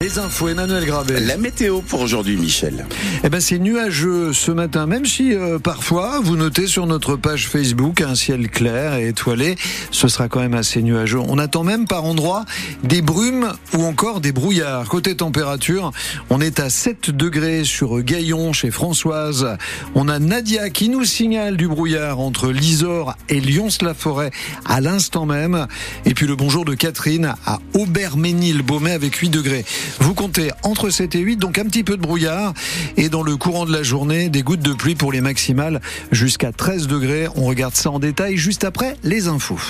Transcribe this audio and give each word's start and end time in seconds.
Les 0.00 0.20
infos, 0.20 0.46
Emmanuel 0.46 0.84
Grabet. 0.84 1.18
La 1.18 1.36
météo 1.36 1.80
pour 1.80 2.00
aujourd'hui, 2.02 2.36
Michel. 2.36 2.86
Eh 3.24 3.28
ben, 3.28 3.40
c'est 3.40 3.58
nuageux 3.58 4.32
ce 4.32 4.52
matin, 4.52 4.86
même 4.86 5.04
si 5.04 5.34
euh, 5.34 5.58
parfois 5.58 6.20
vous 6.22 6.36
notez 6.36 6.68
sur 6.68 6.86
notre 6.86 7.16
page 7.16 7.48
Facebook 7.48 8.00
un 8.00 8.14
ciel 8.14 8.48
clair 8.48 8.94
et 8.94 9.08
étoilé, 9.08 9.56
ce 9.90 10.06
sera 10.06 10.28
quand 10.28 10.38
même 10.38 10.54
assez 10.54 10.82
nuageux. 10.82 11.18
On 11.18 11.36
attend 11.36 11.64
même 11.64 11.84
par 11.88 12.04
endroits 12.04 12.44
des 12.84 13.02
brumes 13.02 13.52
ou 13.76 13.82
encore 13.82 14.20
des 14.20 14.30
brouillards. 14.30 14.88
Côté 14.88 15.16
température, 15.16 15.90
on 16.30 16.40
est 16.40 16.60
à 16.60 16.70
7 16.70 17.10
degrés 17.10 17.64
sur 17.64 18.00
Gaillon 18.00 18.52
chez 18.52 18.70
Françoise. 18.70 19.56
On 19.96 20.08
a 20.08 20.20
Nadia 20.20 20.70
qui 20.70 20.90
nous 20.90 21.04
signale 21.04 21.56
du 21.56 21.66
brouillard 21.66 22.20
entre 22.20 22.52
Lisor 22.52 23.16
et 23.28 23.40
Lyons-la-Forêt 23.40 24.30
à 24.64 24.80
l'instant 24.80 25.26
même. 25.26 25.66
Et 26.04 26.14
puis 26.14 26.28
le 26.28 26.36
bonjour 26.36 26.64
de 26.64 26.74
Catherine 26.74 27.34
à 27.44 27.58
Auberménil-Beaumet 27.74 28.92
avec 28.92 29.16
8 29.16 29.30
degrés. 29.30 29.64
Vous 30.00 30.14
comptez 30.14 30.50
entre 30.62 30.90
7 30.90 31.14
et 31.14 31.20
8, 31.20 31.36
donc 31.36 31.58
un 31.58 31.64
petit 31.64 31.84
peu 31.84 31.96
de 31.96 32.02
brouillard. 32.02 32.54
Et 32.96 33.08
dans 33.08 33.22
le 33.22 33.36
courant 33.36 33.66
de 33.66 33.72
la 33.72 33.82
journée, 33.82 34.28
des 34.28 34.42
gouttes 34.42 34.60
de 34.60 34.72
pluie 34.72 34.94
pour 34.94 35.12
les 35.12 35.20
maximales 35.20 35.80
jusqu'à 36.12 36.52
13 36.52 36.86
degrés. 36.86 37.28
On 37.36 37.44
regarde 37.44 37.74
ça 37.74 37.90
en 37.90 37.98
détail 37.98 38.36
juste 38.36 38.64
après 38.64 38.96
les 39.02 39.28
infos. 39.28 39.60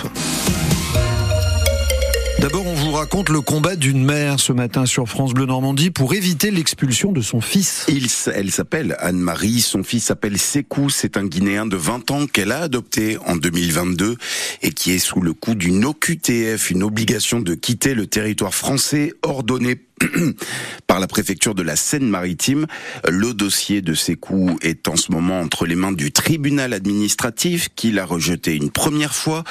D'abord, 2.40 2.66
on 2.68 2.74
vous 2.74 2.92
raconte 2.92 3.30
le 3.30 3.40
combat 3.40 3.74
d'une 3.74 4.04
mère 4.04 4.38
ce 4.38 4.52
matin 4.52 4.86
sur 4.86 5.09
France 5.09 5.34
Bleu 5.34 5.45
Normandie 5.45 5.90
pour 5.90 6.14
éviter 6.14 6.52
l'expulsion 6.52 7.10
de 7.10 7.20
son 7.20 7.40
fils. 7.40 7.84
Il, 7.88 8.06
elle 8.32 8.52
s'appelle 8.52 8.96
Anne-Marie, 9.00 9.60
son 9.60 9.82
fils 9.82 10.04
s'appelle 10.04 10.38
Sekou, 10.38 10.88
c'est 10.88 11.16
un 11.16 11.26
Guinéen 11.26 11.66
de 11.66 11.76
20 11.76 12.12
ans 12.12 12.26
qu'elle 12.28 12.52
a 12.52 12.60
adopté 12.60 13.18
en 13.26 13.34
2022 13.34 14.16
et 14.62 14.70
qui 14.70 14.92
est 14.92 15.00
sous 15.00 15.20
le 15.20 15.32
coup 15.32 15.56
d'une 15.56 15.84
OQTF, 15.84 16.70
une 16.70 16.84
obligation 16.84 17.40
de 17.40 17.54
quitter 17.54 17.95
le 17.95 18.06
territoire 18.06 18.54
français 18.54 19.12
ordonnée 19.23 19.74
par 20.87 21.01
la 21.01 21.07
préfecture 21.07 21.55
de 21.55 21.62
la 21.62 21.77
Seine-Maritime. 21.77 22.66
Le 23.09 23.34
dossier 23.34 23.83
de 23.83 23.95
ces 23.95 24.16
coups 24.16 24.55
est 24.63 24.88
en 24.88 24.96
ce 24.96 25.13
moment 25.13 25.40
entre 25.40 25.66
les 25.66 25.77
mains 25.77 25.93
du 25.93 26.13
tribunal 26.13 26.73
administratif 26.73 27.68
qui 27.74 27.90
l'a 27.90 28.05
rejeté 28.05 28.55
une 28.55 28.71
première 28.71 29.15
fois. 29.15 29.45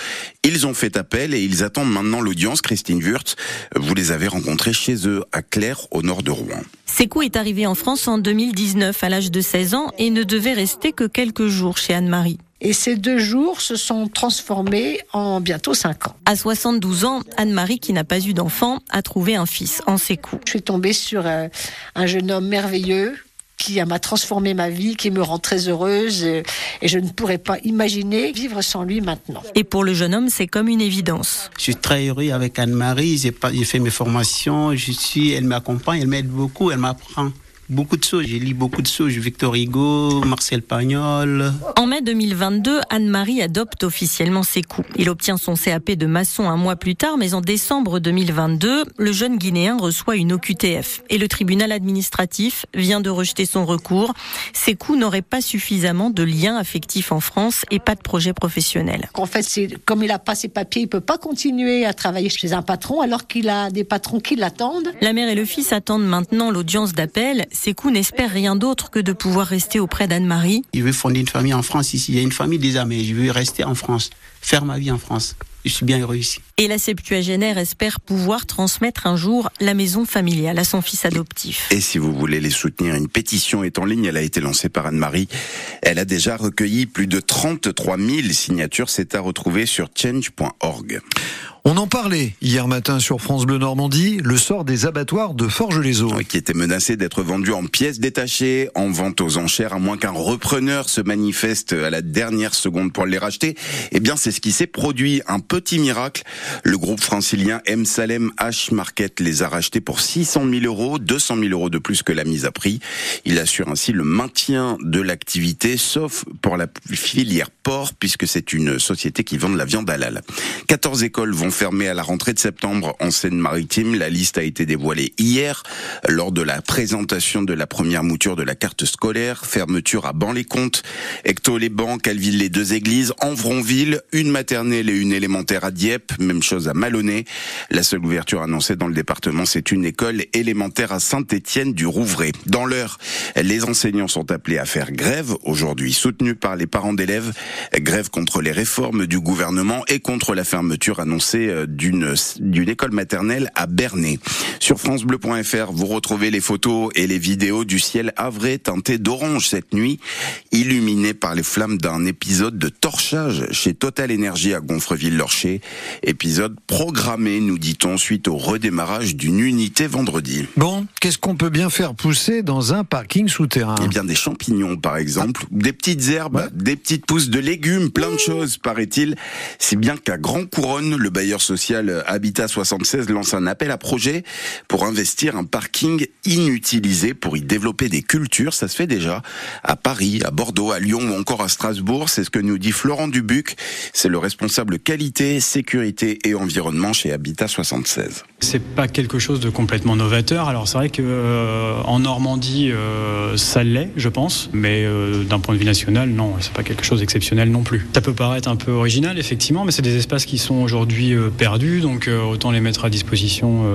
Ils 0.44 0.66
ont 0.66 0.74
fait 0.74 0.98
appel 0.98 1.34
et 1.34 1.42
ils 1.42 1.64
attendent 1.64 1.92
maintenant 1.92 2.22
l'audience. 2.22 2.62
Christine 2.62 3.02
Wurtz, 3.02 3.36
vous 3.76 3.94
les 3.94 4.12
avez 4.12 4.28
rencontrés 4.28 4.74
chez 4.74 5.08
eux 5.08 5.24
à 5.32 5.42
Claire, 5.42 5.88
au 5.92 6.02
nord 6.02 6.24
de 6.24 6.32
Rouen. 6.32 6.62
Sekou 6.86 7.22
est 7.22 7.36
arrivé 7.36 7.68
en 7.68 7.76
France 7.76 8.08
en 8.08 8.18
2019 8.18 9.04
à 9.04 9.10
l'âge 9.10 9.32
de 9.32 9.42
16 9.42 9.74
ans 9.76 9.92
et 10.00 10.10
ne 10.10 10.24
devait 10.24 10.54
rester 10.54 10.94
que 10.94 11.04
quelques 11.04 11.48
jours 11.48 11.78
chez 11.78 11.94
Anne-Marie. 11.94 12.40
Et 12.60 12.74
ces 12.74 12.96
deux 12.96 13.20
jours 13.20 13.62
se 13.62 13.76
sont 13.76 14.08
transformés 14.08 15.00
en 15.14 15.42
bientôt 15.42 15.74
cinq 15.74 16.08
ans. 16.08 16.16
À 16.26 16.36
72 16.36 17.06
ans, 17.06 17.22
Anne-Marie, 17.38 17.80
qui 17.80 17.94
n'a 17.94 18.04
pas 18.04 18.20
eu 18.20 18.34
d'enfant, 18.34 18.80
a 18.90 19.02
trouvé 19.02 19.36
un 19.36 19.46
fils 19.46 19.82
en 19.86 19.98
Sekou. 19.98 20.40
Je 20.46 20.52
suis 20.52 20.62
tombée 20.62 20.94
sur 20.94 21.28
un, 21.28 21.50
un 21.96 22.06
jeune 22.08 22.32
homme 22.32 22.48
merveilleux 22.48 23.16
qui 23.58 23.84
m'a 23.84 24.00
transformé 24.00 24.54
ma 24.54 24.70
vie, 24.70 24.96
qui 24.96 25.12
me 25.12 25.22
rend 25.22 25.40
très 25.40 25.68
heureuse 25.68 26.24
et, 26.24 26.44
je 26.84 27.00
ne 27.00 27.10
pourrais 27.10 27.40
pas 27.40 27.58
imaginer 27.64 28.32
vivre 28.32 28.62
sans 28.62 28.84
lui 28.84 29.02
maintenant. 29.02 29.42
Et 29.56 29.64
pour 29.64 29.84
le 29.84 29.94
jeune 29.94 30.14
homme, 30.14 30.30
c'est 30.30 30.48
comme 30.48 30.68
une 30.68 30.82
évidence. 30.82 31.50
Je 31.58 31.64
suis 31.64 31.76
très 31.76 32.08
heureux 32.08 32.30
avec 32.30 32.60
Anne-Marie, 32.60 33.18
j'ai 33.18 33.66
fait 33.66 33.80
mes 33.80 33.90
formations, 33.90 34.76
je 34.76 34.92
suis, 34.92 35.32
elle 35.32 35.46
m'accompagne, 35.46 36.02
elle 36.02 36.08
m'aide 36.08 36.30
beaucoup, 36.30 36.72
elle 36.72 36.78
m'apprend 36.78 37.32
beaucoup 37.70 37.98
de 37.98 38.04
choses. 38.04 38.26
J'ai 38.26 38.40
lu 38.40 38.54
beaucoup 38.54 38.82
de 38.82 38.88
choses. 38.88 39.12
Victor 39.14 39.56
Hugo, 39.56 40.22
Marcel 40.26 40.62
Pagnol. 40.62 41.54
En 41.76 41.86
mai 41.86 42.02
2022, 42.02 42.80
Anne-Marie 42.90 43.42
adopte 43.42 43.84
officiellement 43.84 44.44
ses 44.44 44.62
coups. 44.62 44.88
Il 44.96 45.10
obtient 45.10 45.38
son 45.38 45.56
CAP 45.56 45.92
de 45.92 46.06
maçon 46.06 46.50
un 46.50 46.58
mois 46.58 46.76
plus 46.76 46.96
tard, 46.96 47.18
mais 47.18 47.34
en 47.34 47.42
décembre 47.42 48.00
2022, 48.00 48.86
le 48.98 49.12
jeune 49.12 49.38
Guinéen 49.38 49.78
reçoit 49.78 50.16
une 50.16 50.34
OQTF. 50.34 51.04
Et 51.10 51.18
le 51.18 51.28
tribunal 51.28 51.72
administratif 51.72 52.66
vient 52.74 53.02
de 53.02 53.10
rejeter 53.10 53.46
son 53.46 53.66
recours. 53.66 54.14
Ses 54.54 54.76
coups 54.76 54.98
n'auraient 54.98 55.22
pas 55.22 55.42
suffisamment 55.42 56.10
de 56.10 56.24
liens 56.24 56.58
affectifs 56.58 57.12
en 57.12 57.20
France 57.20 57.66
et 57.72 57.80
pas 57.80 57.96
de 57.96 58.02
projet 58.02 58.34
professionnel. 58.34 59.10
En 59.14 59.26
fait, 59.26 59.44
c'est 59.44 59.68
comme 59.86 60.04
il 60.04 60.08
n'a 60.08 60.20
pas 60.20 60.36
ses 60.36 60.48
papiers, 60.48 60.84
il 60.84 60.88
peut 60.88 61.00
pas 61.02 61.18
continuer 61.18 61.86
à 61.86 61.94
travailler 61.94 62.30
chez 62.30 62.54
un 62.54 62.62
patron 62.62 63.02
alors 63.02 63.28
qu'il 63.28 63.50
a 63.50 63.70
des 63.72 63.84
patrons 63.84 64.20
qui 64.20 64.36
l'attendent. 64.36 64.92
La 65.02 65.14
mère 65.14 65.30
et 65.30 65.36
le 65.36 65.46
fils 65.46 65.74
attendent 65.74 66.06
maintenant 66.08 66.52
l'audience 66.52 66.94
d'appel. 66.94 67.46
Sekou 67.60 67.90
n'espère 67.90 68.30
rien 68.32 68.56
d'autre 68.56 68.92
que 68.92 69.00
de 69.00 69.14
pouvoir 69.14 69.48
rester 69.48 69.80
auprès 69.80 70.08
d'Anne-Marie. 70.08 70.64
Il 70.74 70.84
veut 70.84 70.92
fonder 70.92 71.20
une 71.20 71.28
famille 71.28 71.56
en 71.56 71.64
France 71.64 71.94
ici. 71.96 72.12
Il 72.12 72.16
y 72.16 72.20
a 72.20 72.22
une 72.22 72.32
famille 72.32 72.60
déjà, 72.60 72.86
mais 72.86 73.04
je 73.04 73.16
veux 73.16 73.32
rester 73.32 73.64
en 73.64 73.74
France, 73.74 74.12
faire 74.42 74.64
ma 74.64 74.78
vie 74.78 74.92
en 74.92 75.00
France. 75.00 75.36
Je 75.66 75.72
suis 75.72 75.86
bien 75.86 76.00
heureux 76.00 76.18
ici. 76.18 76.40
Et 76.60 76.68
la 76.68 76.80
septuagénaire 76.80 77.60
espère 77.60 78.00
pouvoir 78.00 78.48
transmettre 78.48 79.06
un 79.06 79.16
jour 79.16 79.52
la 79.60 79.76
maison 79.76 80.06
familiale 80.06 80.58
à 80.58 80.64
son 80.64 80.82
fils 80.82 81.06
adoptif. 81.06 81.68
Et 81.70 81.80
si 81.80 82.00
vous 82.00 82.12
voulez 82.12 82.40
les 82.40 82.50
soutenir, 82.50 82.96
une 82.96 83.08
pétition 83.08 83.64
est 83.64 83.78
en 83.78 83.86
ligne. 83.86 84.06
Elle 84.06 84.18
a 84.18 84.24
été 84.24 84.42
lancée 84.42 84.68
par 84.68 84.88
Anne-Marie. 84.88 85.28
Elle 85.84 86.00
a 86.00 86.06
déjà 86.06 86.36
recueilli 86.36 86.88
plus 86.88 87.06
de 87.06 87.20
33 87.20 88.00
000 88.00 88.30
signatures. 88.32 88.90
C'est 88.90 89.14
à 89.14 89.20
retrouver 89.20 89.68
sur 89.68 89.90
change.org. 89.96 91.00
On 91.70 91.76
en 91.76 91.88
parlait 91.88 92.34
hier 92.42 92.66
matin 92.70 92.98
sur 93.02 93.20
France 93.20 93.46
Bleu 93.46 93.58
Normandie, 93.58 94.22
le 94.24 94.38
sort 94.38 94.64
des 94.64 94.86
abattoirs 94.86 95.34
de 95.34 95.50
Forges-les-Eaux. 95.50 96.14
qui 96.26 96.38
étaient 96.38 96.54
menacés 96.54 96.96
d'être 96.96 97.24
vendus 97.24 97.52
en 97.52 97.66
pièces 97.66 98.00
détachées, 98.00 98.70
en 98.74 98.90
vente 98.90 99.20
aux 99.20 99.38
enchères, 99.38 99.74
à 99.74 99.78
moins 99.78 99.98
qu'un 99.98 100.12
repreneur 100.12 100.88
se 100.88 101.02
manifeste 101.02 101.74
à 101.74 101.90
la 101.90 102.02
dernière 102.02 102.56
seconde 102.56 102.94
pour 102.94 103.06
les 103.06 103.18
racheter. 103.18 103.56
Eh 103.92 104.00
bien, 104.00 104.16
c'est 104.16 104.32
ce 104.32 104.40
qui 104.40 104.54
s'est 104.54 104.66
produit. 104.66 105.22
Un 105.28 105.42
petit 105.42 105.78
miracle. 105.78 106.24
Le 106.64 106.78
groupe 106.78 107.02
francilien 107.02 107.62
M. 107.66 107.86
Salem 107.86 108.32
H 108.40 108.74
Market 108.74 109.20
les 109.20 109.44
a 109.44 109.50
rachetés 109.50 109.82
pour 109.82 110.00
600 110.00 110.50
000 110.50 110.66
euros, 110.66 111.00
200 111.00 111.38
000 111.38 111.50
euros 111.50 111.70
de 111.70 111.78
plus 111.78 112.04
que 112.04 112.12
la 112.12 112.24
mise 112.24 112.46
à 112.46 112.52
prix. 112.52 112.80
Il 113.26 113.40
assure 113.40 113.70
ainsi 113.70 113.92
le 113.92 114.04
maintien 114.04 114.78
de 114.82 115.02
l'activité, 115.02 115.78
sauf 115.78 116.26
pour 116.42 116.58
la 116.58 116.68
filière 116.92 117.50
porc, 117.50 117.94
puisque 117.94 118.28
c'est 118.28 118.54
une 118.54 118.80
société 118.80 119.24
qui 119.24 119.38
vend 119.38 119.50
de 119.50 119.58
la 119.58 119.66
viande 119.66 119.90
halal. 119.90 120.22
14 120.68 121.04
écoles 121.04 121.34
vont 121.34 121.52
fermé 121.52 121.88
à 121.88 121.94
la 121.94 122.04
rentrée 122.04 122.34
de 122.34 122.40
septembre 122.40 122.96
en 123.00 123.12
Seine-Maritime. 123.12 123.96
La 123.96 124.10
liste 124.10 124.38
a 124.38 124.44
été 124.44 124.66
dévoilée 124.66 125.14
hier 125.18 125.64
lors 126.08 126.32
de 126.32 126.42
la 126.42 126.62
présentation 126.62 127.42
de 127.42 127.54
la 127.54 127.68
première 127.68 128.04
mouture 128.04 128.36
de 128.36 128.44
la 128.44 128.56
carte 128.56 128.86
scolaire. 128.86 129.46
Fermeture 129.46 130.06
à 130.06 130.14
Ban-les-Comtes, 130.14 130.84
Ecto-les-Bains, 131.26 131.98
Calville 131.98 132.38
les 132.38 132.50
deux 132.50 132.74
églises, 132.74 133.14
Envronville, 133.22 134.02
une 134.12 134.30
maternelle 134.30 134.90
et 134.90 134.98
une 134.98 135.12
élémentaire 135.12 135.64
à 135.64 135.72
Dieppe, 135.72 136.14
chose 136.44 136.68
à 136.68 136.74
Malonnet. 136.74 137.26
La 137.70 137.84
seule 137.84 138.06
ouverture 138.06 138.42
annoncée 138.42 138.76
dans 138.76 138.88
le 138.88 138.94
département, 138.94 139.46
c'est 139.46 139.72
une 139.72 139.86
école 139.86 140.24
élémentaire 140.34 140.92
à 140.92 141.00
Saint-Étienne 141.00 141.74
du 141.74 141.86
Rouvray. 141.86 142.32
Dans 142.46 142.66
l'heure, 142.66 142.98
les 143.36 143.66
enseignants 143.66 144.08
sont 144.08 144.32
appelés 144.32 144.58
à 144.58 144.66
faire 144.66 144.92
grève 144.92 145.34
aujourd'hui, 145.44 145.94
soutenus 145.94 146.36
par 146.40 146.56
les 146.56 146.68
parents 146.68 146.94
d'élèves. 146.94 147.34
Grève 147.76 148.10
contre 148.10 148.42
les 148.42 148.52
réformes 148.52 149.06
du 149.06 149.20
gouvernement 149.20 149.84
et 149.88 150.00
contre 150.00 150.36
la 150.36 150.44
fermeture 150.44 151.00
annoncée 151.00 151.48
euh, 151.50 151.66
d'une 151.68 152.70
école 152.70 152.92
maternelle 152.92 153.52
à 153.56 153.68
Bernay. 153.68 154.20
Sur 154.60 154.80
francebleu.fr, 154.80 155.72
vous 155.72 155.86
retrouvez 155.86 156.32
les 156.32 156.42
photos 156.42 156.92
et 156.96 157.08
les 157.08 157.20
vidéos 157.20 157.66
du 157.66 157.80
ciel 157.80 158.14
avré 158.18 158.60
teinté 158.60 158.98
d'orange 158.98 159.48
cette 159.48 159.74
nuit, 159.74 160.00
illuminé 160.52 161.14
par 161.14 161.36
les 161.36 161.44
flammes 161.44 161.78
d'un 161.78 162.06
épisode 162.06 162.58
de 162.58 162.70
torchage 162.70 163.48
chez 163.52 163.74
Total 163.74 164.12
Energy 164.12 164.54
à 164.54 164.60
Gonfreville-Lorcher. 164.60 165.62
Épisode 166.28 166.58
programmé, 166.68 167.40
nous 167.40 167.58
dit-on, 167.58 167.96
suite 167.96 168.28
au 168.28 168.36
redémarrage 168.36 169.16
d'une 169.16 169.40
unité 169.40 169.88
vendredi. 169.88 170.46
Bon, 170.58 170.86
qu'est-ce 171.00 171.18
qu'on 171.18 171.38
peut 171.38 171.50
bien 171.50 171.70
faire 171.70 171.96
pousser 171.96 172.44
dans 172.44 172.74
un 172.74 172.84
parking 172.84 173.30
souterrain? 173.30 173.76
Eh 173.82 173.88
bien, 173.88 174.04
des 174.04 174.14
champignons, 174.14 174.76
par 174.76 174.98
exemple, 174.98 175.46
des 175.52 175.72
petites 175.72 176.10
herbes, 176.10 176.50
des 176.54 176.76
petites 176.76 177.06
pousses 177.06 177.30
de 177.30 177.40
légumes, 177.40 177.92
plein 177.92 178.12
de 178.12 178.18
choses, 178.18 178.58
paraît-il. 178.58 179.16
Si 179.58 179.78
bien 179.78 179.96
qu'à 179.96 180.18
Grand 180.18 180.46
Couronne, 180.46 180.98
le 180.98 181.10
bailleur 181.10 181.42
social 181.42 182.04
Habitat 182.08 182.50
76 182.50 183.08
lance 183.08 183.34
un 183.34 183.48
appel 183.48 183.72
à 183.72 183.78
projet 183.78 184.26
pour 184.68 184.84
investir 184.84 185.38
un 185.38 185.46
parking 185.46 186.08
inutilisé 186.26 187.14
pour 187.14 187.38
y 187.38 187.42
développer 187.42 187.88
des 187.88 188.02
cultures. 188.02 188.54
Ça 188.54 188.68
se 188.68 188.76
fait 188.76 188.86
déjà 188.86 189.22
à 189.64 189.78
Paris, 189.78 190.20
à 190.26 190.32
Bordeaux, 190.32 190.74
à 190.74 190.80
Lyon 190.80 191.00
ou 191.10 191.18
encore 191.18 191.42
à 191.42 191.48
Strasbourg. 191.48 192.10
C'est 192.10 192.26
ce 192.26 192.30
que 192.30 192.40
nous 192.40 192.58
dit 192.58 192.74
Florent 192.74 193.08
Dubuc. 193.08 193.56
C'est 193.94 194.10
le 194.10 194.18
responsable 194.18 194.78
qualité, 194.78 195.40
sécurité 195.40 196.17
et 196.24 196.36
environnement 196.36 196.94
chez 196.94 197.12
Habitat 197.12 197.48
76. 197.48 198.24
C'est 198.40 198.62
pas 198.62 198.88
quelque 198.88 199.20
chose 199.20 199.40
de 199.40 199.50
complètement 199.50 199.96
novateur. 199.96 200.48
Alors 200.48 200.68
c'est 200.68 200.78
vrai 200.78 200.90
que 200.90 201.02
euh, 201.02 201.82
en 201.84 202.00
Normandie, 202.00 202.72
euh, 202.72 203.36
ça 203.36 203.64
l'est, 203.64 203.90
je 203.98 204.10
pense, 204.10 204.50
mais 204.54 204.84
euh, 204.86 205.24
d'un 205.24 205.40
point 205.40 205.56
de 205.56 205.60
vue 205.60 205.66
national, 205.66 206.10
non, 206.10 206.34
c'est 206.40 206.54
pas 206.54 206.64
quelque 206.64 206.86
chose 206.86 207.00
d'exceptionnel 207.00 207.50
non 207.50 207.64
plus. 207.64 207.88
Ça 207.94 208.02
peut 208.02 208.14
paraître 208.14 208.48
un 208.48 208.56
peu 208.56 208.72
original, 208.72 209.18
effectivement, 209.18 209.66
mais 209.66 209.72
c'est 209.72 209.82
des 209.82 209.98
espaces 209.98 210.26
qui 210.26 210.38
sont 210.38 210.56
aujourd'hui 210.56 211.16
perdus, 211.38 211.82
donc 211.82 212.10
autant 212.30 212.52
les 212.52 212.62
mettre 212.62 212.86
à 212.86 212.90
disposition 212.90 213.66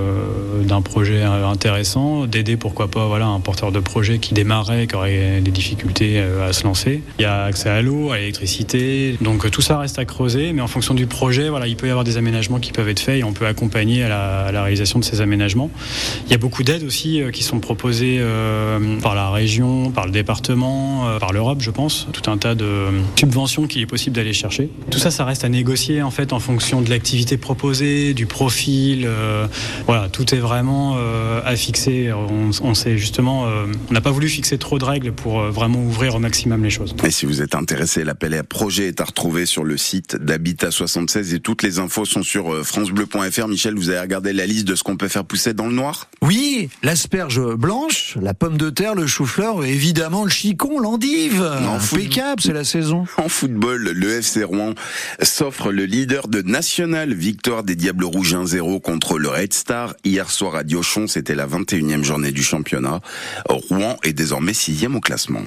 d'un 0.63 0.81
projet 0.81 1.23
intéressant, 1.23 2.25
d'aider 2.25 2.57
pourquoi 2.57 2.87
pas, 2.87 3.07
voilà, 3.07 3.27
un 3.27 3.39
porteur 3.39 3.71
de 3.71 3.79
projet 3.79 4.19
qui 4.19 4.33
démarrait, 4.33 4.87
qui 4.87 4.95
aurait 4.95 5.41
des 5.41 5.51
difficultés 5.51 6.19
à 6.19 6.53
se 6.53 6.63
lancer. 6.63 7.01
Il 7.19 7.23
y 7.23 7.25
a 7.25 7.43
accès 7.43 7.69
à 7.69 7.81
l'eau, 7.81 8.11
à 8.11 8.17
l'électricité, 8.17 9.17
donc 9.21 9.49
tout 9.51 9.61
ça 9.61 9.77
reste 9.77 9.99
à 9.99 10.05
creuser, 10.05 10.53
mais 10.53 10.61
en 10.61 10.67
fonction 10.67 10.93
du 10.93 11.07
projet, 11.07 11.49
voilà, 11.49 11.67
il 11.67 11.75
peut 11.75 11.87
y 11.87 11.89
avoir 11.89 12.03
des 12.03 12.17
d'aménagements 12.23 12.59
qui 12.59 12.71
peuvent 12.71 12.87
être 12.87 13.01
faits 13.01 13.19
et 13.19 13.23
on 13.23 13.33
peut 13.33 13.45
accompagner 13.45 14.03
à 14.03 14.09
la, 14.09 14.63
réalisation 14.63 14.99
de 14.99 15.03
ces 15.03 15.19
aménagements. 15.19 15.69
Il 16.25 16.31
y 16.31 16.35
a 16.35 16.37
beaucoup 16.37 16.63
d'aides 16.63 16.83
aussi 16.83 17.21
qui 17.33 17.43
sont 17.43 17.59
proposées 17.59 18.23
par 19.01 19.13
la 19.13 19.29
région, 19.29 19.91
par 19.91 20.05
le 20.05 20.11
département, 20.11 21.17
par 21.19 21.33
l'Europe, 21.33 21.59
je 21.61 21.71
pense. 21.71 22.07
Tout 22.13 22.29
un 22.31 22.37
tas 22.37 22.55
de 22.55 22.87
subventions 23.17 23.67
qu'il 23.67 23.81
est 23.81 23.87
possible 23.87 24.15
d'aller 24.15 24.31
chercher. 24.31 24.69
Tout 24.89 24.99
ça, 24.99 25.11
ça 25.11 25.25
reste 25.25 25.43
à 25.43 25.49
négocier 25.49 26.01
en 26.01 26.11
fait 26.11 26.31
en 26.31 26.39
fonction 26.39 26.81
de 26.81 26.89
l'activité 26.89 27.37
proposée, 27.37 28.13
du 28.13 28.25
profil. 28.25 29.07
voilà, 29.85 30.07
tout 30.07 30.33
est 30.33 30.39
vraiment 30.39 30.97
à 31.45 31.55
fixer. 31.55 32.13
On, 32.13 32.51
on 32.63 32.73
justement, 32.73 33.45
on 33.89 33.93
n'a 33.93 34.01
pas 34.01 34.11
voulu 34.11 34.29
fixer 34.29 34.57
trop 34.57 34.79
de 34.79 34.85
règles 34.85 35.11
pour 35.11 35.41
vraiment 35.41 35.83
ouvrir 35.83 36.15
au 36.15 36.19
maximum 36.19 36.63
les 36.63 36.69
choses. 36.69 36.95
Et 37.03 37.11
si 37.11 37.25
vous 37.25 37.41
êtes 37.41 37.55
intéressé, 37.55 38.03
l'appel 38.03 38.33
à 38.35 38.43
projet 38.43 38.87
est 38.87 39.01
à 39.01 39.05
retrouver 39.05 39.45
sur 39.45 39.63
le 39.63 39.77
site 39.77 40.15
d'Habitat 40.15 40.71
76 40.71 41.33
et 41.33 41.39
toutes 41.39 41.63
les 41.63 41.79
infos 41.79 42.05
sont 42.05 42.12
sur 42.21 42.53
euh, 42.53 42.63
francebleu.fr. 42.63 43.47
Michel, 43.47 43.75
vous 43.75 43.89
avez 43.89 43.99
regardé 43.99 44.33
la 44.33 44.45
liste 44.45 44.65
de 44.65 44.75
ce 44.75 44.83
qu'on 44.83 44.97
peut 44.97 45.07
faire 45.07 45.25
pousser 45.25 45.53
dans 45.53 45.67
le 45.67 45.73
noir? 45.73 46.09
Oui, 46.21 46.69
l'asperge 46.83 47.41
blanche, 47.55 48.17
la 48.21 48.33
pomme 48.33 48.57
de 48.57 48.69
terre, 48.69 48.93
le 48.93 49.07
chou-fleur 49.07 49.63
évidemment 49.65 50.23
le 50.23 50.29
chicon, 50.29 50.79
l'endive. 50.79 51.41
Impeccable, 51.41 52.41
c'est 52.41 52.53
la 52.53 52.63
saison. 52.63 53.05
En 53.17 53.29
football, 53.29 53.81
le 53.81 54.11
FC 54.11 54.43
Rouen 54.43 54.73
s'offre 55.21 55.71
le 55.71 55.85
leader 55.85 56.27
de 56.27 56.41
National, 56.41 57.13
victoire 57.13 57.63
des 57.63 57.75
Diables 57.75 58.03
Rouges 58.03 58.35
1-0 58.35 58.81
contre 58.81 59.17
le 59.17 59.29
Red 59.29 59.53
Star 59.53 59.95
hier 60.03 60.29
soir 60.29 60.55
à 60.55 60.63
Diochon. 60.63 61.07
C'était 61.07 61.35
la 61.35 61.47
21e 61.47 62.03
journée 62.03 62.31
du 62.31 62.43
championnat. 62.43 62.99
Rouen 63.47 63.97
est 64.03 64.13
désormais 64.13 64.53
sixième 64.53 64.95
au 64.95 64.99
classement. 64.99 65.41